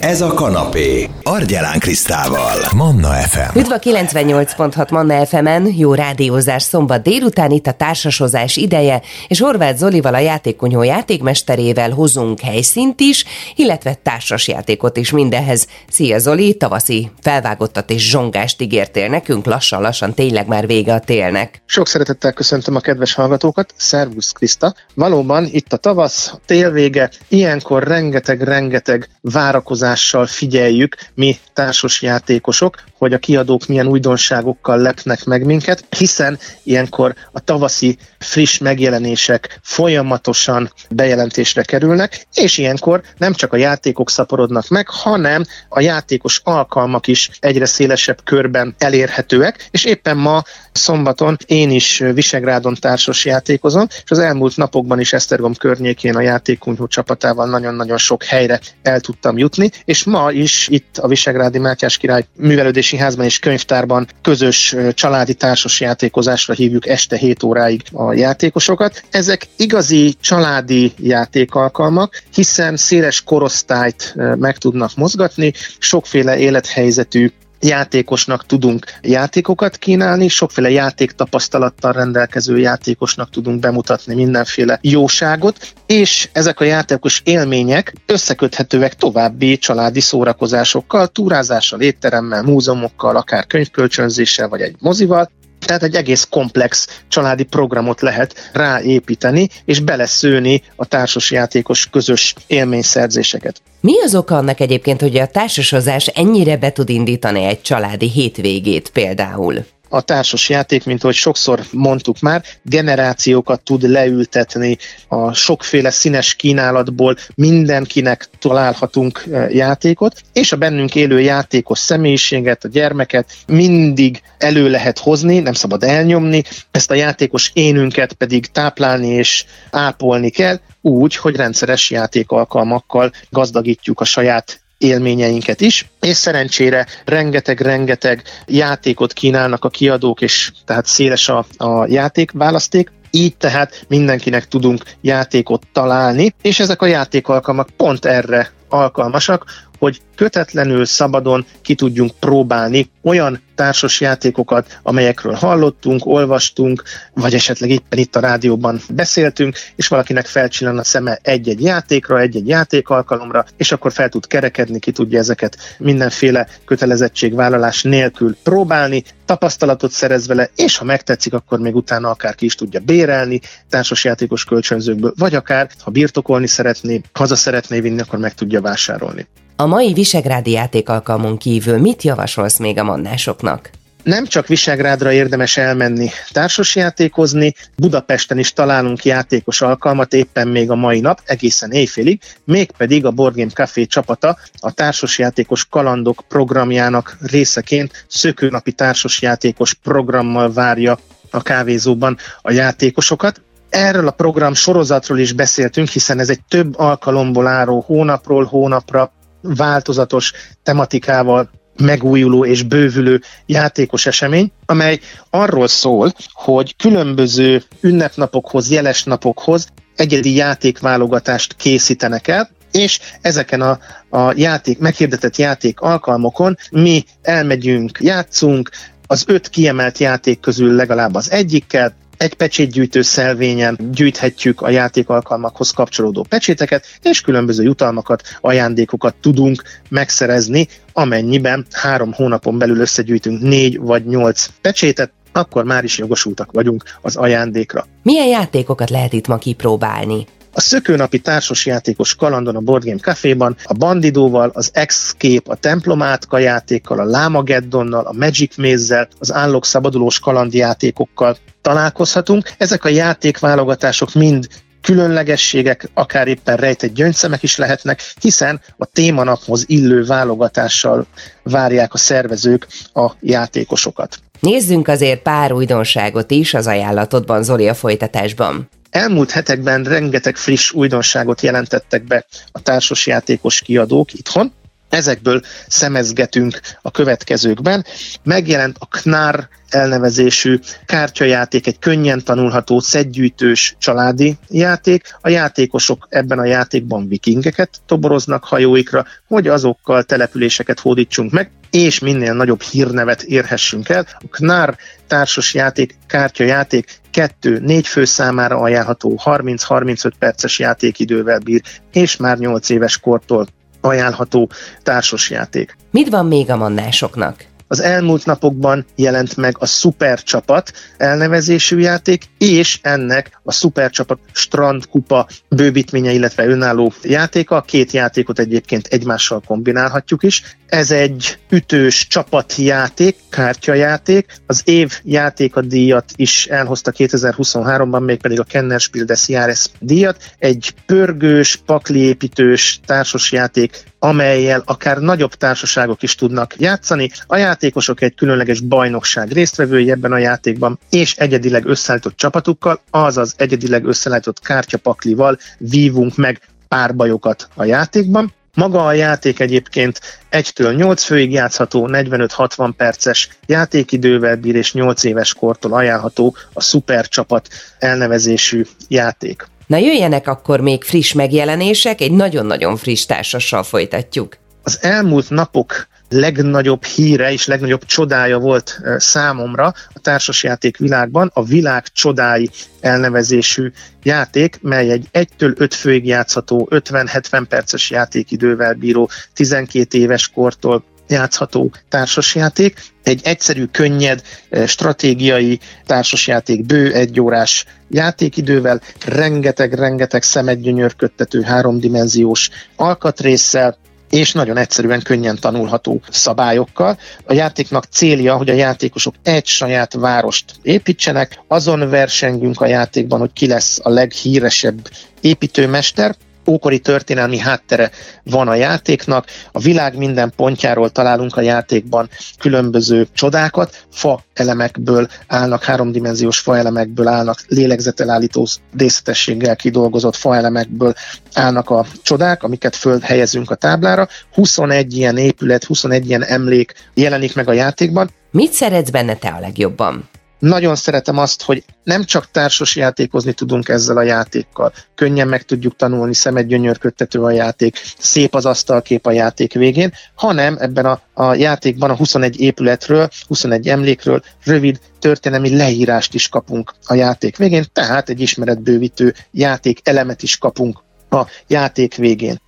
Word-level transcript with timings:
Ez 0.00 0.20
a 0.20 0.34
kanapé. 0.34 1.08
Argyelán 1.22 1.78
Krisztával. 1.78 2.56
Manna 2.76 3.08
FM. 3.08 3.58
Üdv 3.58 3.72
a 3.72 3.78
98.6 3.78 4.90
Manna 4.90 5.26
FM-en, 5.26 5.72
jó 5.76 5.94
rádiózás 5.94 6.62
szombat 6.62 7.02
délután, 7.02 7.50
itt 7.50 7.66
a 7.66 7.72
társasozás 7.72 8.56
ideje, 8.56 9.02
és 9.28 9.40
Horváth 9.40 9.76
Zolival 9.76 10.14
a 10.14 10.18
játékonyó 10.18 10.82
játékmesterével 10.82 11.90
hozunk 11.90 12.40
helyszínt 12.40 13.00
is, 13.00 13.24
illetve 13.56 13.94
társasjátékot 14.02 14.96
is 14.96 15.10
mindenhez. 15.10 15.66
Szia 15.90 16.18
Zoli, 16.18 16.54
tavaszi 16.56 17.10
felvágottat 17.22 17.90
és 17.90 18.10
zsongást 18.10 18.60
ígértél 18.60 19.08
nekünk, 19.08 19.46
lassan-lassan 19.46 20.14
tényleg 20.14 20.46
már 20.46 20.66
vége 20.66 20.94
a 20.94 21.00
télnek. 21.00 21.62
Sok 21.66 21.86
szeretettel 21.86 22.32
köszöntöm 22.32 22.76
a 22.76 22.80
kedves 22.80 23.14
hallgatókat, 23.14 23.74
Szervusz 23.76 24.32
Kriszta. 24.32 24.74
Valóban 24.94 25.48
itt 25.50 25.72
a 25.72 25.76
tavasz, 25.76 26.30
a 26.32 26.38
tél 26.46 26.70
vége, 26.70 27.10
ilyenkor 27.28 27.82
rengeteg-rengeteg 27.82 29.08
várakozással 29.90 30.26
figyeljük 30.26 30.96
mi 31.14 31.36
társas 31.52 32.02
játékosok, 32.02 32.76
hogy 32.98 33.12
a 33.12 33.18
kiadók 33.18 33.66
milyen 33.66 33.86
újdonságokkal 33.86 34.78
lepnek 34.78 35.24
meg 35.24 35.44
minket, 35.44 35.84
hiszen 35.96 36.38
ilyenkor 36.62 37.14
a 37.32 37.40
tavaszi 37.40 37.98
friss 38.18 38.58
megjelenések 38.58 39.60
folyamatosan 39.62 40.72
bejelentésre 40.90 41.62
kerülnek, 41.62 42.26
és 42.34 42.58
ilyenkor 42.58 43.02
nem 43.18 43.32
csak 43.32 43.52
a 43.52 43.56
játékok 43.56 44.10
szaporodnak 44.10 44.68
meg, 44.68 44.88
hanem 44.88 45.44
a 45.68 45.80
játékos 45.80 46.40
alkalmak 46.44 47.06
is 47.06 47.30
egyre 47.40 47.66
szélesebb 47.66 48.18
körben 48.24 48.74
elérhetőek, 48.78 49.68
és 49.70 49.84
éppen 49.84 50.16
ma 50.16 50.42
szombaton 50.72 51.36
én 51.46 51.70
is 51.70 51.98
Visegrádon 51.98 52.74
társas 52.74 53.24
játékozom, 53.24 53.86
és 54.04 54.10
az 54.10 54.18
elmúlt 54.18 54.56
napokban 54.56 55.00
is 55.00 55.12
Esztergom 55.12 55.54
környékén 55.54 56.16
a 56.16 56.20
játékunyhó 56.20 56.86
csapatával 56.86 57.48
nagyon-nagyon 57.48 57.98
sok 57.98 58.24
helyre 58.24 58.60
el 58.82 59.00
tudtam 59.00 59.38
jutni, 59.38 59.70
és 59.84 60.04
ma 60.04 60.30
is 60.30 60.68
itt 60.68 60.98
a 60.98 61.08
Visegrádi 61.08 61.58
Mátyás 61.58 61.96
Király 61.96 62.24
Művelődési 62.36 62.96
Házban 62.96 63.24
és 63.24 63.38
Könyvtárban 63.38 64.08
közös 64.22 64.76
családi 64.94 65.34
társas 65.34 65.80
játékozásra 65.80 66.54
hívjuk 66.54 66.86
este 66.86 67.16
7 67.16 67.42
óráig 67.42 67.82
a 67.92 68.12
játékosokat. 68.12 69.02
Ezek 69.10 69.46
igazi 69.56 70.14
családi 70.20 70.92
játékalkalmak, 70.98 72.22
hiszen 72.34 72.76
széles 72.76 73.22
korosztályt 73.22 74.14
meg 74.38 74.58
tudnak 74.58 74.90
mozgatni, 74.96 75.52
sokféle 75.78 76.38
élethelyzetű 76.38 77.30
játékosnak 77.60 78.46
tudunk 78.46 78.86
játékokat 79.02 79.76
kínálni, 79.76 80.28
sokféle 80.28 80.70
játéktapasztalattal 80.70 81.92
rendelkező 81.92 82.58
játékosnak 82.58 83.30
tudunk 83.30 83.60
bemutatni 83.60 84.14
mindenféle 84.14 84.78
jóságot, 84.82 85.72
és 85.86 86.28
ezek 86.32 86.60
a 86.60 86.64
játékos 86.64 87.20
élmények 87.24 87.94
összeköthetőek 88.06 88.94
további 88.94 89.58
családi 89.58 90.00
szórakozásokkal, 90.00 91.06
túrázással, 91.06 91.80
étteremmel, 91.80 92.42
múzeumokkal, 92.42 93.16
akár 93.16 93.46
könyvkölcsönzéssel 93.46 94.48
vagy 94.48 94.60
egy 94.60 94.76
mozival, 94.78 95.30
tehát 95.66 95.82
egy 95.82 95.94
egész 95.94 96.26
komplex 96.30 97.00
családi 97.08 97.42
programot 97.42 98.00
lehet 98.00 98.50
ráépíteni, 98.52 99.48
és 99.64 99.80
beleszőni 99.80 100.62
a 100.76 100.84
társasjátékos 100.84 101.88
közös 101.90 102.34
élményszerzéseket. 102.46 103.62
Mi 103.82 104.00
az 104.02 104.14
oka 104.14 104.36
annak 104.36 104.60
egyébként, 104.60 105.00
hogy 105.00 105.16
a 105.16 105.26
társasozás 105.26 106.06
ennyire 106.06 106.56
be 106.56 106.72
tud 106.72 106.88
indítani 106.88 107.42
egy 107.42 107.60
családi 107.60 108.10
hétvégét 108.10 108.90
például? 108.90 109.64
A 109.92 110.00
társas 110.00 110.48
játék, 110.48 110.84
mint 110.84 111.02
ahogy 111.02 111.14
sokszor 111.14 111.60
mondtuk 111.72 112.20
már, 112.20 112.44
generációkat 112.62 113.62
tud 113.62 113.90
leültetni 113.90 114.78
a 115.08 115.32
sokféle 115.32 115.90
színes 115.90 116.34
kínálatból, 116.34 117.16
mindenkinek 117.34 118.28
találhatunk 118.38 119.24
e, 119.32 119.48
játékot, 119.50 120.22
és 120.32 120.52
a 120.52 120.56
bennünk 120.56 120.94
élő 120.94 121.20
játékos 121.20 121.78
személyiséget, 121.78 122.64
a 122.64 122.68
gyermeket 122.68 123.32
mindig 123.46 124.22
elő 124.38 124.68
lehet 124.70 124.98
hozni, 124.98 125.38
nem 125.38 125.52
szabad 125.52 125.82
elnyomni, 125.82 126.42
ezt 126.70 126.90
a 126.90 126.94
játékos 126.94 127.50
énünket 127.54 128.12
pedig 128.12 128.46
táplálni 128.46 129.08
és 129.08 129.44
ápolni 129.70 130.30
kell, 130.30 130.58
úgy, 130.82 131.16
hogy 131.16 131.36
rendszeres 131.36 131.90
játékalkalmakkal 131.90 133.12
gazdagítjuk 133.30 134.00
a 134.00 134.04
saját 134.04 134.60
élményeinket 134.80 135.60
is, 135.60 135.90
és 136.00 136.16
szerencsére 136.16 136.86
rengeteg-rengeteg 137.04 138.22
játékot 138.46 139.12
kínálnak 139.12 139.64
a 139.64 139.68
kiadók, 139.68 140.20
és 140.20 140.52
tehát 140.64 140.86
széles 140.86 141.28
a, 141.28 141.46
a 141.56 141.86
játékválaszték, 141.86 142.92
így 143.10 143.36
tehát 143.36 143.84
mindenkinek 143.88 144.48
tudunk 144.48 144.84
játékot 145.00 145.66
találni, 145.72 146.34
és 146.42 146.60
ezek 146.60 146.82
a 146.82 146.86
játékalkalmak 146.86 147.68
pont 147.76 148.04
erre 148.04 148.50
alkalmasak, 148.68 149.44
hogy 149.80 150.00
kötetlenül, 150.14 150.84
szabadon 150.84 151.46
ki 151.62 151.74
tudjunk 151.74 152.12
próbálni 152.18 152.90
olyan 153.02 153.42
társas 153.54 154.00
játékokat, 154.00 154.78
amelyekről 154.82 155.32
hallottunk, 155.32 156.06
olvastunk, 156.06 156.82
vagy 157.14 157.34
esetleg 157.34 157.70
éppen 157.70 157.98
itt 157.98 158.16
a 158.16 158.20
rádióban 158.20 158.80
beszéltünk, 158.90 159.56
és 159.76 159.88
valakinek 159.88 160.26
felcsillan 160.26 160.78
a 160.78 160.84
szeme 160.84 161.18
egy-egy 161.22 161.62
játékra, 161.62 162.20
egy-egy 162.20 162.48
játékalkalomra, 162.48 163.44
és 163.56 163.72
akkor 163.72 163.92
fel 163.92 164.08
tud 164.08 164.26
kerekedni, 164.26 164.78
ki 164.78 164.90
tudja 164.90 165.18
ezeket 165.18 165.56
mindenféle 165.78 166.48
kötelezettségvállalás 166.64 167.82
nélkül 167.82 168.36
próbálni, 168.42 169.02
tapasztalatot 169.26 169.90
szerez 169.90 170.26
vele, 170.26 170.50
és 170.56 170.76
ha 170.76 170.84
megtetszik, 170.84 171.32
akkor 171.32 171.58
még 171.58 171.74
utána 171.74 172.10
akár 172.10 172.34
ki 172.34 172.44
is 172.44 172.54
tudja 172.54 172.80
bérelni 172.80 173.40
társasjátékos 173.68 174.44
kölcsönzőkből, 174.44 175.12
vagy 175.16 175.34
akár, 175.34 175.70
ha 175.78 175.90
birtokolni 175.90 176.46
szeretné, 176.46 177.00
haza 177.12 177.36
szeretné 177.36 177.80
vinni, 177.80 178.00
akkor 178.00 178.18
meg 178.18 178.34
tudja 178.34 178.60
vásárolni. 178.60 179.26
A 179.60 179.66
mai 179.66 179.92
visegrádi 179.92 180.50
játékalkalmon 180.50 181.36
kívül 181.36 181.78
mit 181.78 182.02
javasolsz 182.02 182.58
még 182.58 182.78
a 182.78 182.84
mannásoknak? 182.84 183.70
Nem 184.02 184.26
csak 184.26 184.46
Visegrádra 184.46 185.12
érdemes 185.12 185.56
elmenni 185.56 186.10
társasjátékozni, 186.30 187.54
Budapesten 187.76 188.38
is 188.38 188.52
találunk 188.52 189.04
játékos 189.04 189.60
alkalmat 189.60 190.12
éppen 190.12 190.48
még 190.48 190.70
a 190.70 190.74
mai 190.74 191.00
nap, 191.00 191.20
egészen 191.24 191.70
éjfélig, 191.70 192.20
mégpedig 192.44 193.06
a 193.06 193.10
Board 193.10 193.36
Game 193.36 193.50
Café 193.50 193.86
csapata 193.86 194.36
a 194.60 194.72
társasjátékos 194.72 195.64
kalandok 195.64 196.24
programjának 196.28 197.16
részeként 197.20 198.04
szökőnapi 198.08 198.72
társasjátékos 198.72 199.74
programmal 199.74 200.52
várja 200.52 200.98
a 201.30 201.42
kávézóban 201.42 202.16
a 202.42 202.52
játékosokat. 202.52 203.40
Erről 203.70 204.06
a 204.06 204.10
program 204.10 204.54
sorozatról 204.54 205.18
is 205.18 205.32
beszéltünk, 205.32 205.88
hiszen 205.88 206.18
ez 206.18 206.30
egy 206.30 206.40
több 206.48 206.78
alkalomból 206.78 207.46
álló 207.46 207.84
hónapról 207.86 208.44
hónapra 208.44 209.12
változatos 209.40 210.32
tematikával 210.62 211.50
megújuló 211.76 212.44
és 212.44 212.62
bővülő 212.62 213.20
játékos 213.46 214.06
esemény, 214.06 214.52
amely 214.66 215.00
arról 215.30 215.68
szól, 215.68 216.12
hogy 216.32 216.76
különböző 216.76 217.62
ünnepnapokhoz, 217.80 218.70
jeles 218.70 219.04
napokhoz 219.04 219.68
egyedi 219.96 220.34
játékválogatást 220.34 221.56
készítenek 221.56 222.28
el, 222.28 222.50
és 222.72 223.00
ezeken 223.20 223.60
a, 223.60 223.78
a 224.10 224.32
játék, 224.36 224.78
meghirdetett 224.78 225.36
játék 225.36 225.80
alkalmokon 225.80 226.56
mi 226.70 227.04
elmegyünk, 227.22 227.98
játszunk, 228.02 228.70
az 229.06 229.24
öt 229.26 229.48
kiemelt 229.48 229.98
játék 229.98 230.40
közül 230.40 230.74
legalább 230.74 231.14
az 231.14 231.30
egyikkel, 231.30 231.94
egy 232.20 232.34
pecsétgyűjtő 232.34 233.02
szelvényen 233.02 233.78
gyűjthetjük 233.92 234.60
a 234.60 234.70
játékalkalmakhoz 234.70 235.70
kapcsolódó 235.70 236.26
pecséteket, 236.28 236.84
és 237.02 237.20
különböző 237.20 237.62
jutalmakat, 237.62 238.22
ajándékokat 238.40 239.14
tudunk 239.20 239.62
megszerezni, 239.88 240.68
amennyiben 240.92 241.66
három 241.70 242.12
hónapon 242.12 242.58
belül 242.58 242.80
összegyűjtünk 242.80 243.42
négy 243.42 243.78
vagy 243.78 244.06
nyolc 244.06 244.46
pecsétet, 244.60 245.12
akkor 245.32 245.64
már 245.64 245.84
is 245.84 245.98
jogosultak 245.98 246.52
vagyunk 246.52 246.84
az 247.00 247.16
ajándékra. 247.16 247.86
Milyen 248.02 248.26
játékokat 248.26 248.90
lehet 248.90 249.12
itt 249.12 249.26
ma 249.26 249.36
kipróbálni? 249.36 250.26
A 250.52 250.60
szökőnapi 250.60 251.18
társasjátékos 251.18 252.14
kalandon 252.14 252.56
a 252.56 252.60
Board 252.60 252.84
Game 252.84 252.98
Caféban 252.98 253.56
a 253.64 253.72
Bandidóval, 253.72 254.50
az 254.54 254.70
Escape, 254.72 255.52
a 255.52 255.54
Templomátka 255.54 256.38
játékkal, 256.38 256.98
a 256.98 257.04
Lámageddonnal, 257.04 258.04
a 258.04 258.12
Magic 258.12 258.56
Maze-zel, 258.56 259.08
az 259.18 259.32
Állok 259.32 259.64
szabadulós 259.64 260.18
kalandjátékokkal 260.18 261.36
találkozhatunk. 261.60 262.50
Ezek 262.58 262.84
a 262.84 262.88
játékválogatások 262.88 264.12
mind 264.12 264.46
különlegességek, 264.82 265.90
akár 265.94 266.28
éppen 266.28 266.56
rejtett 266.56 266.94
gyöngyszemek 266.94 267.42
is 267.42 267.56
lehetnek, 267.56 268.12
hiszen 268.20 268.60
a 268.76 268.84
témanaphoz 268.84 269.64
illő 269.66 270.04
válogatással 270.04 271.06
várják 271.42 271.94
a 271.94 271.98
szervezők 271.98 272.66
a 272.94 273.10
játékosokat. 273.20 274.18
Nézzünk 274.40 274.88
azért 274.88 275.22
pár 275.22 275.52
újdonságot 275.52 276.30
is 276.30 276.54
az 276.54 276.66
ajánlatodban, 276.66 277.42
Zoli, 277.42 277.68
a 277.68 277.74
folytatásban. 277.74 278.68
Elmúlt 278.90 279.30
hetekben 279.30 279.84
rengeteg 279.84 280.36
friss 280.36 280.72
újdonságot 280.72 281.40
jelentettek 281.40 282.04
be 282.04 282.26
a 282.52 282.62
társasjátékos 282.62 283.60
kiadók 283.60 284.12
itthon, 284.12 284.52
Ezekből 284.90 285.40
szemezgetünk 285.68 286.60
a 286.82 286.90
következőkben. 286.90 287.84
Megjelent 288.22 288.76
a 288.78 288.86
KNAR 288.86 289.48
elnevezésű 289.68 290.58
kártyajáték, 290.86 291.66
egy 291.66 291.78
könnyen 291.78 292.24
tanulható, 292.24 292.80
szedgyűjtős 292.80 293.76
családi 293.78 294.36
játék. 294.48 295.16
A 295.20 295.28
játékosok 295.28 296.06
ebben 296.10 296.38
a 296.38 296.44
játékban 296.44 297.08
vikingeket 297.08 297.80
toboroznak 297.86 298.44
hajóikra, 298.44 299.06
hogy 299.26 299.48
azokkal 299.48 300.02
településeket 300.02 300.80
hódítsunk 300.80 301.32
meg, 301.32 301.50
és 301.70 301.98
minél 301.98 302.34
nagyobb 302.34 302.62
hírnevet 302.62 303.22
érhessünk 303.22 303.88
el. 303.88 304.06
A 304.18 304.28
KNAR 304.30 304.76
társas 305.06 305.54
játék, 305.54 305.96
kártyajáték 306.06 307.00
kettő, 307.10 307.58
négy 307.58 307.86
fő 307.86 308.04
számára 308.04 308.58
ajánlható, 308.58 309.20
30-35 309.24 310.10
perces 310.18 310.58
játékidővel 310.58 311.38
bír, 311.38 311.62
és 311.92 312.16
már 312.16 312.38
8 312.38 312.68
éves 312.68 312.98
kortól 312.98 313.46
ajánlható 313.80 314.50
társasjáték. 314.82 315.76
Mit 315.90 316.08
van 316.08 316.26
még 316.26 316.50
a 316.50 316.56
mannásoknak? 316.56 317.48
Az 317.72 317.80
elmúlt 317.80 318.26
napokban 318.26 318.84
jelent 318.96 319.36
meg 319.36 319.56
a 319.58 319.66
Supercsapat 319.66 320.72
elnevezésű 320.96 321.78
játék, 321.78 322.24
és 322.38 322.78
ennek 322.82 323.40
a 323.42 323.52
Supercsapat 323.52 324.18
Strandkupa 324.32 325.28
bővítménye, 325.48 326.12
illetve 326.12 326.46
önálló 326.46 326.92
játéka. 327.02 327.60
Két 327.60 327.92
játékot 327.92 328.38
egyébként 328.38 328.86
egymással 328.86 329.42
kombinálhatjuk 329.46 330.22
is. 330.22 330.56
Ez 330.70 330.90
egy 330.90 331.38
ütős 331.48 332.06
csapatjáték, 332.06 333.16
kártyajáték. 333.28 334.40
Az 334.46 334.62
év 334.64 335.00
játéka 335.04 335.60
díjat 335.60 336.04
is 336.16 336.46
elhozta 336.46 336.92
2023-ban, 336.96 338.04
mégpedig 338.04 338.40
a 338.40 338.44
Kennerspiel 338.44 339.04
des 339.04 339.28
Jahres 339.28 339.66
díjat. 339.78 340.34
Egy 340.38 340.74
pörgős, 340.86 341.56
pakliépítős 341.66 342.80
társasjáték, 342.86 343.82
amelyel 343.98 344.62
akár 344.64 344.98
nagyobb 344.98 345.34
társaságok 345.34 346.02
is 346.02 346.14
tudnak 346.14 346.54
játszani. 346.58 347.10
A 347.26 347.36
játékosok 347.36 348.00
egy 348.00 348.14
különleges 348.14 348.60
bajnokság 348.60 349.32
résztvevői 349.32 349.90
ebben 349.90 350.12
a 350.12 350.18
játékban, 350.18 350.78
és 350.90 351.16
egyedileg 351.16 351.66
összeállított 351.66 352.16
csapatukkal, 352.16 352.80
azaz 352.90 353.34
egyedileg 353.36 353.84
összeállított 353.84 354.40
kártyapaklival 354.40 355.38
vívunk 355.58 356.16
meg 356.16 356.40
párbajokat 356.68 357.48
a 357.54 357.64
játékban. 357.64 358.32
Maga 358.54 358.86
a 358.86 358.92
játék 358.92 359.40
egyébként 359.40 360.00
1-től 360.30 360.76
8 360.76 361.02
főig 361.02 361.32
játszható, 361.32 361.88
45-60 361.92 362.72
perces 362.76 363.28
játékidővel 363.46 364.36
bír 364.36 364.54
és 364.54 364.72
8 364.72 365.04
éves 365.04 365.34
kortól 365.34 365.72
ajánlható 365.72 366.36
a 366.52 366.62
Super 366.62 367.08
Csapat 367.08 367.48
elnevezésű 367.78 368.62
játék. 368.88 369.46
Na 369.66 369.76
jöjjenek 369.76 370.28
akkor 370.28 370.60
még 370.60 370.84
friss 370.84 371.12
megjelenések, 371.12 372.00
egy 372.00 372.12
nagyon-nagyon 372.12 372.76
friss 372.76 373.06
társassal 373.06 373.62
folytatjuk. 373.62 374.36
Az 374.62 374.78
elmúlt 374.82 375.30
napok 375.30 375.88
legnagyobb 376.10 376.84
híre 376.84 377.32
és 377.32 377.46
legnagyobb 377.46 377.84
csodája 377.84 378.38
volt 378.38 378.80
számomra 378.96 379.66
a 379.66 379.98
társasjáték 380.00 380.76
világban, 380.76 381.30
a 381.34 381.44
világ 381.44 381.86
csodái 381.92 382.50
elnevezésű 382.80 383.70
játék, 384.02 384.58
mely 384.62 384.90
egy 384.90 385.08
1-től 385.12 385.56
5 385.56 385.74
főig 385.74 386.06
játszható, 386.06 386.68
50-70 386.70 387.44
perces 387.48 387.90
játékidővel 387.90 388.74
bíró, 388.74 389.10
12 389.34 389.98
éves 389.98 390.28
kortól 390.28 390.84
játszható 391.08 391.72
társasjáték. 391.88 392.82
Egy 393.02 393.20
egyszerű, 393.24 393.64
könnyed, 393.64 394.22
stratégiai 394.66 395.60
társasjáték, 395.86 396.66
bő 396.66 396.92
egyórás 396.92 397.64
játékidővel, 397.90 398.80
rengeteg-rengeteg 399.06 400.22
szemedgyönyörködtető 400.22 401.42
háromdimenziós 401.42 402.50
alkatrészsel, 402.76 403.78
és 404.10 404.32
nagyon 404.32 404.56
egyszerűen 404.56 405.02
könnyen 405.02 405.38
tanulható 405.40 406.00
szabályokkal. 406.10 406.98
A 407.24 407.32
játéknak 407.32 407.84
célja, 407.84 408.36
hogy 408.36 408.48
a 408.48 408.54
játékosok 408.54 409.14
egy 409.22 409.46
saját 409.46 409.92
várost 409.92 410.44
építsenek, 410.62 411.40
azon 411.48 411.88
versengünk 411.88 412.60
a 412.60 412.66
játékban, 412.66 413.18
hogy 413.18 413.32
ki 413.32 413.46
lesz 413.46 413.80
a 413.82 413.88
leghíresebb 413.88 414.88
építőmester, 415.20 416.16
ókori 416.50 416.78
történelmi 416.78 417.38
háttere 417.38 417.90
van 418.24 418.48
a 418.48 418.54
játéknak, 418.54 419.26
a 419.52 419.58
világ 419.58 419.96
minden 419.96 420.32
pontjáról 420.36 420.90
találunk 420.90 421.36
a 421.36 421.40
játékban 421.40 422.08
különböző 422.38 423.06
csodákat, 423.12 423.86
fa 423.90 424.22
elemekből 424.34 425.08
állnak, 425.26 425.64
háromdimenziós 425.64 426.38
fa 426.38 426.56
elemekből 426.56 427.08
állnak, 427.08 427.38
lélegzetelállító 427.48 428.46
részletességgel 428.78 429.56
kidolgozott 429.56 430.16
fa 430.16 430.36
elemekből 430.36 430.94
állnak 431.34 431.70
a 431.70 431.86
csodák, 432.02 432.42
amiket 432.42 432.76
föld 432.76 433.02
helyezünk 433.02 433.50
a 433.50 433.54
táblára. 433.54 434.08
21 434.32 434.96
ilyen 434.96 435.16
épület, 435.16 435.64
21 435.64 436.08
ilyen 436.08 436.24
emlék 436.24 436.72
jelenik 436.94 437.34
meg 437.34 437.48
a 437.48 437.52
játékban. 437.52 438.10
Mit 438.30 438.52
szeretsz 438.52 438.90
benne 438.90 439.14
te 439.16 439.28
a 439.28 439.40
legjobban? 439.40 440.08
Nagyon 440.40 440.76
szeretem 440.76 441.18
azt, 441.18 441.42
hogy 441.42 441.64
nem 441.84 442.04
csak 442.04 442.30
társas 442.30 442.76
játékozni 442.76 443.32
tudunk 443.32 443.68
ezzel 443.68 443.96
a 443.96 444.02
játékkal. 444.02 444.72
Könnyen 444.94 445.28
meg 445.28 445.42
tudjuk 445.42 445.76
tanulni, 445.76 446.14
szemed 446.14 446.46
gyönyörködtető 446.46 447.22
a 447.22 447.30
játék, 447.30 447.80
szép 447.98 448.34
az 448.34 448.46
asztalkép 448.46 449.06
a 449.06 449.10
játék 449.10 449.52
végén, 449.52 449.92
hanem 450.14 450.56
ebben 450.60 450.86
a, 450.86 451.00
a 451.14 451.34
játékban 451.34 451.90
a 451.90 451.96
21 451.96 452.40
épületről, 452.40 453.08
21 453.26 453.68
emlékről 453.68 454.22
rövid 454.44 454.80
történelmi 454.98 455.56
leírást 455.56 456.14
is 456.14 456.28
kapunk 456.28 456.74
a 456.84 456.94
játék 456.94 457.36
végén, 457.36 457.64
tehát 457.72 458.08
egy 458.08 458.20
ismeretbővítő 458.20 459.14
játék 459.30 459.80
elemet 459.82 460.22
is 460.22 460.38
kapunk 460.38 460.82
a 461.10 461.26
játék 461.46 461.94
végén. 461.94 462.40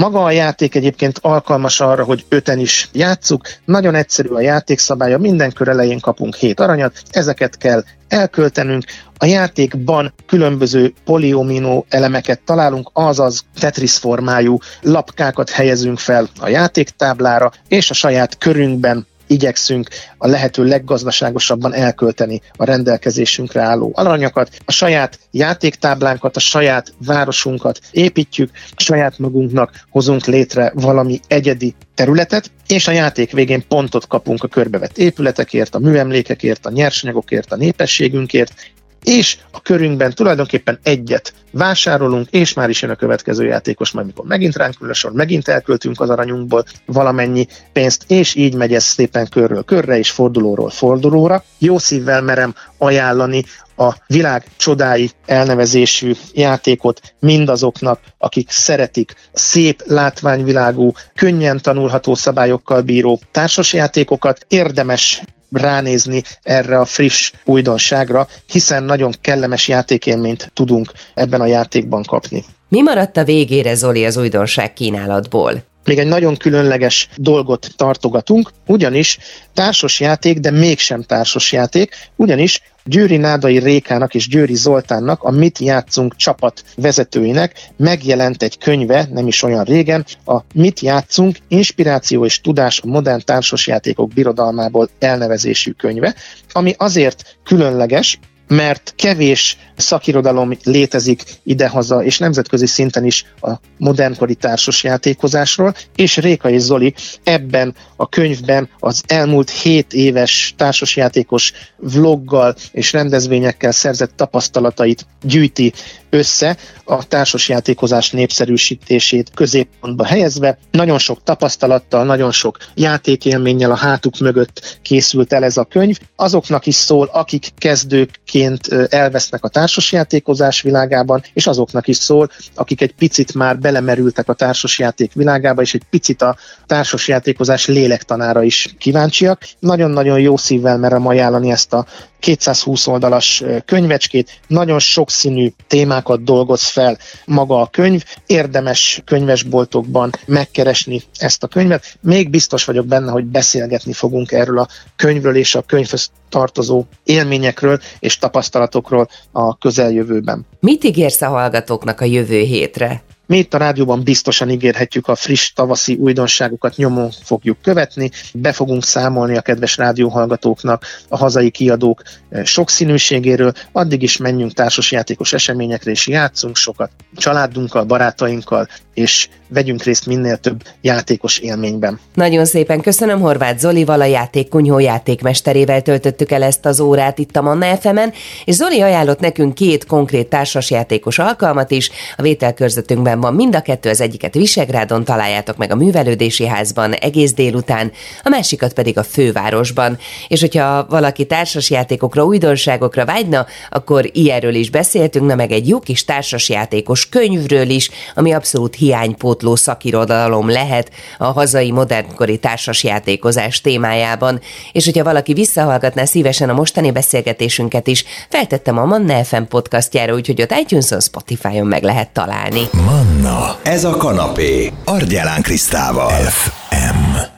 Maga 0.00 0.24
a 0.24 0.30
játék 0.30 0.74
egyébként 0.74 1.18
alkalmas 1.22 1.80
arra, 1.80 2.04
hogy 2.04 2.24
öten 2.28 2.58
is 2.58 2.88
játsszuk. 2.92 3.48
Nagyon 3.64 3.94
egyszerű 3.94 4.28
a 4.28 4.40
játékszabálya, 4.40 5.18
minden 5.18 5.52
kör 5.52 5.68
elején 5.68 6.00
kapunk 6.00 6.34
7 6.34 6.60
aranyat, 6.60 7.02
ezeket 7.10 7.56
kell 7.56 7.84
elköltenünk. 8.08 8.84
A 9.16 9.26
játékban 9.26 10.12
különböző 10.26 10.92
poliomino 11.04 11.84
elemeket 11.88 12.40
találunk, 12.40 12.90
azaz 12.92 13.44
Tetris 13.60 13.96
formájú 13.96 14.58
lapkákat 14.80 15.50
helyezünk 15.50 15.98
fel 15.98 16.28
a 16.38 16.48
játéktáblára, 16.48 17.52
és 17.68 17.90
a 17.90 17.94
saját 17.94 18.38
körünkben 18.38 19.06
igyekszünk 19.30 19.88
a 20.18 20.26
lehető 20.26 20.64
leggazdaságosabban 20.64 21.74
elkölteni 21.74 22.40
a 22.56 22.64
rendelkezésünkre 22.64 23.60
álló 23.60 23.92
aranyakat, 23.94 24.50
a 24.64 24.72
saját 24.72 25.18
játéktáblánkat, 25.30 26.36
a 26.36 26.40
saját 26.40 26.92
városunkat 27.06 27.80
építjük, 27.90 28.50
a 28.76 28.82
saját 28.82 29.18
magunknak 29.18 29.86
hozunk 29.90 30.26
létre 30.26 30.72
valami 30.74 31.20
egyedi 31.28 31.74
területet, 31.94 32.50
és 32.66 32.88
a 32.88 32.92
játék 32.92 33.32
végén 33.32 33.66
pontot 33.68 34.06
kapunk 34.06 34.42
a 34.42 34.48
körbevett 34.48 34.98
épületekért, 34.98 35.74
a 35.74 35.78
műemlékekért, 35.78 36.66
a 36.66 36.70
nyersanyagokért, 36.70 37.52
a 37.52 37.56
népességünkért, 37.56 38.54
és 39.04 39.38
a 39.50 39.60
körünkben 39.60 40.14
tulajdonképpen 40.14 40.78
egyet 40.82 41.32
vásárolunk, 41.50 42.28
és 42.30 42.52
már 42.52 42.68
is 42.68 42.82
jön 42.82 42.90
a 42.90 42.94
következő 42.94 43.44
játékos, 43.44 43.90
majd 43.90 44.06
mikor 44.06 44.24
megint 44.24 44.56
ránk 44.56 44.74
a 44.80 44.92
sor, 44.92 45.12
megint 45.12 45.48
elköltünk 45.48 46.00
az 46.00 46.10
aranyunkból 46.10 46.64
valamennyi 46.86 47.46
pénzt, 47.72 48.04
és 48.06 48.34
így 48.34 48.54
megy 48.54 48.74
ez 48.74 48.84
szépen 48.84 49.28
körről 49.28 49.62
körre, 49.62 49.98
és 49.98 50.10
fordulóról 50.10 50.70
fordulóra. 50.70 51.44
Jó 51.58 51.78
szívvel 51.78 52.22
merem 52.22 52.54
ajánlani 52.78 53.44
a 53.76 53.94
világ 54.06 54.44
csodái 54.56 55.10
elnevezésű 55.26 56.12
játékot 56.32 57.14
mindazoknak, 57.18 58.00
akik 58.18 58.50
szeretik 58.50 59.14
szép, 59.32 59.82
látványvilágú, 59.86 60.92
könnyen 61.14 61.60
tanulható 61.60 62.14
szabályokkal 62.14 62.82
bíró 62.82 63.20
társasjátékokat. 63.30 64.44
Érdemes 64.48 65.22
ránézni 65.52 66.22
erre 66.42 66.78
a 66.78 66.84
friss 66.84 67.32
újdonságra, 67.44 68.26
hiszen 68.46 68.82
nagyon 68.82 69.12
kellemes 69.20 69.68
játékélményt 69.68 70.50
tudunk 70.54 70.92
ebben 71.14 71.40
a 71.40 71.46
játékban 71.46 72.02
kapni. 72.02 72.44
Mi 72.68 72.82
maradt 72.82 73.16
a 73.16 73.24
végére, 73.24 73.74
Zoli, 73.74 74.04
az 74.04 74.16
újdonság 74.16 74.72
kínálatból? 74.72 75.69
Még 75.84 75.98
egy 75.98 76.06
nagyon 76.06 76.36
különleges 76.36 77.08
dolgot 77.16 77.68
tartogatunk, 77.76 78.50
ugyanis 78.66 79.18
társas 79.54 80.00
játék, 80.00 80.38
de 80.38 80.50
mégsem 80.50 81.02
társas 81.02 81.52
játék, 81.52 81.94
ugyanis 82.16 82.62
Győri 82.84 83.16
Nádai 83.16 83.58
Rékának 83.58 84.14
és 84.14 84.28
Győri 84.28 84.54
Zoltánnak, 84.54 85.22
a 85.22 85.30
Mit 85.30 85.58
játszunk 85.58 86.16
csapat 86.16 86.64
vezetőinek 86.76 87.70
megjelent 87.76 88.42
egy 88.42 88.58
könyve, 88.58 89.08
nem 89.12 89.26
is 89.26 89.42
olyan 89.42 89.64
régen, 89.64 90.04
a 90.24 90.40
Mit 90.54 90.80
játszunk, 90.80 91.36
inspiráció 91.48 92.24
és 92.24 92.40
tudás 92.40 92.80
a 92.80 92.86
modern 92.86 93.20
társasjátékok 93.24 94.12
birodalmából 94.12 94.88
elnevezésű 94.98 95.70
könyve, 95.70 96.14
ami 96.52 96.74
azért 96.78 97.36
különleges, 97.44 98.18
mert 98.46 98.92
kevés 98.96 99.56
szakirodalom 99.80 100.56
létezik 100.64 101.22
idehaza, 101.42 102.04
és 102.04 102.18
nemzetközi 102.18 102.66
szinten 102.66 103.04
is 103.04 103.24
a 103.40 103.50
modernkori 103.76 104.34
társasjátékozásról, 104.34 105.74
és 105.96 106.16
Réka 106.16 106.50
és 106.50 106.62
Zoli 106.62 106.94
ebben 107.22 107.74
a 107.96 108.08
könyvben 108.08 108.68
az 108.78 109.02
elmúlt 109.06 109.50
7 109.50 109.92
éves 109.92 110.54
társasjátékos 110.56 111.52
vloggal 111.76 112.54
és 112.72 112.92
rendezvényekkel 112.92 113.72
szerzett 113.72 114.16
tapasztalatait 114.16 115.06
gyűjti 115.22 115.72
össze 116.10 116.56
a 116.84 117.06
társasjátékozás 117.06 118.10
népszerűsítését 118.10 119.30
középpontba 119.34 120.04
helyezve. 120.04 120.58
Nagyon 120.70 120.98
sok 120.98 121.22
tapasztalattal, 121.22 122.04
nagyon 122.04 122.32
sok 122.32 122.56
játékélménnyel 122.74 123.70
a 123.70 123.76
hátuk 123.76 124.18
mögött 124.18 124.78
készült 124.82 125.32
el 125.32 125.44
ez 125.44 125.56
a 125.56 125.64
könyv. 125.64 125.98
Azoknak 126.16 126.66
is 126.66 126.74
szól, 126.74 127.08
akik 127.12 127.48
kezdőként 127.58 128.66
elvesznek 128.88 129.44
a 129.44 129.48
társasjátékozás 129.70 130.62
világában, 130.62 131.22
és 131.32 131.46
azoknak 131.46 131.88
is 131.88 131.96
szól, 131.96 132.30
akik 132.54 132.80
egy 132.80 132.94
picit 132.94 133.34
már 133.34 133.58
belemerültek 133.58 134.28
a 134.28 134.34
társasjáték 134.34 135.12
világába, 135.12 135.62
és 135.62 135.74
egy 135.74 135.82
picit 135.90 136.22
a 136.22 136.36
társasjátékozás 136.66 137.66
lélektanára 137.66 138.42
is 138.42 138.74
kíváncsiak. 138.78 139.42
Nagyon-nagyon 139.58 140.20
jó 140.20 140.36
szívvel 140.36 140.78
merem 140.78 141.06
ajánlani 141.06 141.50
ezt 141.50 141.72
a 141.72 141.86
220 142.20 142.86
oldalas 142.86 143.42
könyvecskét, 143.64 144.40
nagyon 144.46 144.78
sokszínű 144.78 145.52
témákat 145.66 146.24
dolgoz 146.24 146.62
fel 146.62 146.98
maga 147.24 147.60
a 147.60 147.66
könyv. 147.66 148.04
Érdemes 148.26 149.02
könyvesboltokban 149.04 150.10
megkeresni 150.26 151.02
ezt 151.18 151.42
a 151.42 151.46
könyvet. 151.46 151.98
Még 152.00 152.30
biztos 152.30 152.64
vagyok 152.64 152.86
benne, 152.86 153.10
hogy 153.10 153.24
beszélgetni 153.24 153.92
fogunk 153.92 154.32
erről 154.32 154.58
a 154.58 154.68
könyvről 154.96 155.36
és 155.36 155.54
a 155.54 155.62
könyvhöz 155.62 156.10
tartozó 156.28 156.84
élményekről 157.04 157.80
és 157.98 158.18
tapasztalatokról 158.18 159.08
a 159.32 159.58
közeljövőben. 159.58 160.46
Mit 160.60 160.84
ígérsz 160.84 161.22
a 161.22 161.28
hallgatóknak 161.28 162.00
a 162.00 162.04
jövő 162.04 162.38
hétre? 162.38 163.02
Mi 163.30 163.38
itt 163.38 163.54
a 163.54 163.58
rádióban 163.58 164.02
biztosan 164.02 164.50
ígérhetjük 164.50 165.08
a 165.08 165.14
friss 165.14 165.52
tavaszi 165.52 165.94
újdonságokat 165.94 166.76
nyomon 166.76 167.10
fogjuk 167.22 167.56
követni, 167.62 168.10
be 168.34 168.52
fogunk 168.52 168.84
számolni 168.84 169.36
a 169.36 169.40
kedves 169.40 169.76
rádióhallgatóknak 169.76 170.84
a 171.08 171.16
hazai 171.16 171.50
kiadók 171.50 172.02
eh, 172.28 172.44
sokszínűségéről, 172.44 173.52
addig 173.72 174.02
is 174.02 174.16
menjünk 174.16 174.52
társasjátékos 174.52 175.32
eseményekre 175.32 175.90
és 175.90 176.06
játszunk 176.06 176.56
sokat 176.56 176.90
családunkkal, 177.16 177.84
barátainkkal, 177.84 178.68
és 178.94 179.28
vegyünk 179.48 179.82
részt 179.82 180.06
minél 180.06 180.36
több 180.36 180.62
játékos 180.80 181.38
élményben. 181.38 182.00
Nagyon 182.14 182.44
szépen 182.44 182.80
köszönöm 182.80 183.20
Horváth 183.20 183.58
Zolival, 183.58 184.00
a 184.00 184.04
játék 184.04 184.48
kunyhó 184.48 184.78
játékmesterével 184.78 185.82
töltöttük 185.82 186.30
el 186.30 186.42
ezt 186.42 186.66
az 186.66 186.80
órát 186.80 187.18
itt 187.18 187.36
a 187.36 187.42
Manna 187.42 187.76
fm 187.76 187.98
és 188.44 188.54
Zoli 188.54 188.80
ajánlott 188.80 189.20
nekünk 189.20 189.54
két 189.54 189.86
konkrét 189.86 190.28
társasjátékos 190.28 191.18
alkalmat 191.18 191.70
is. 191.70 191.90
A 192.16 192.22
vételkörzetünkben 192.22 193.19
van 193.20 193.34
mind 193.34 193.54
a 193.54 193.60
kettő, 193.60 193.90
az 193.90 194.00
egyiket 194.00 194.34
Visegrádon 194.34 195.04
találjátok 195.04 195.56
meg 195.56 195.70
a 195.70 195.76
művelődési 195.76 196.46
házban 196.46 196.92
egész 196.92 197.32
délután, 197.32 197.92
a 198.22 198.28
másikat 198.28 198.72
pedig 198.72 198.98
a 198.98 199.02
fővárosban. 199.02 199.98
És 200.28 200.40
hogyha 200.40 200.86
valaki 200.88 201.26
társasjátékokra, 201.26 202.24
újdonságokra 202.24 203.04
vágyna, 203.04 203.46
akkor 203.70 204.10
ilyenről 204.12 204.54
is 204.54 204.70
beszéltünk, 204.70 205.26
na 205.26 205.34
meg 205.34 205.52
egy 205.52 205.68
jó 205.68 205.80
kis 205.80 206.04
társasjátékos 206.04 207.08
könyvről 207.08 207.68
is, 207.68 207.90
ami 208.14 208.32
abszolút 208.32 208.74
hiánypótló 208.74 209.56
szakirodalom 209.56 210.48
lehet 210.48 210.90
a 211.18 211.24
hazai 211.24 211.70
modernkori 211.70 212.38
társasjátékozás 212.38 213.60
témájában. 213.60 214.40
És 214.72 214.84
hogyha 214.84 215.04
valaki 215.04 215.32
visszahallgatná 215.32 216.04
szívesen 216.04 216.48
a 216.48 216.52
mostani 216.54 216.90
beszélgetésünket 216.90 217.86
is, 217.86 218.04
feltettem 218.28 218.78
a 218.78 218.84
Manna 218.84 219.24
FM 219.24 219.42
podcastjára, 219.42 220.14
úgyhogy 220.14 220.42
ott 220.42 220.54
iTunes-on, 220.60 221.00
Spotify-on 221.00 221.66
meg 221.66 221.82
lehet 221.82 222.08
találni. 222.10 222.68
Na, 223.18 223.56
ez 223.62 223.84
a 223.84 223.96
kanapé. 223.96 224.72
Argyelán 224.84 225.42
Krisztával. 225.42 226.10
FM. 226.10 227.29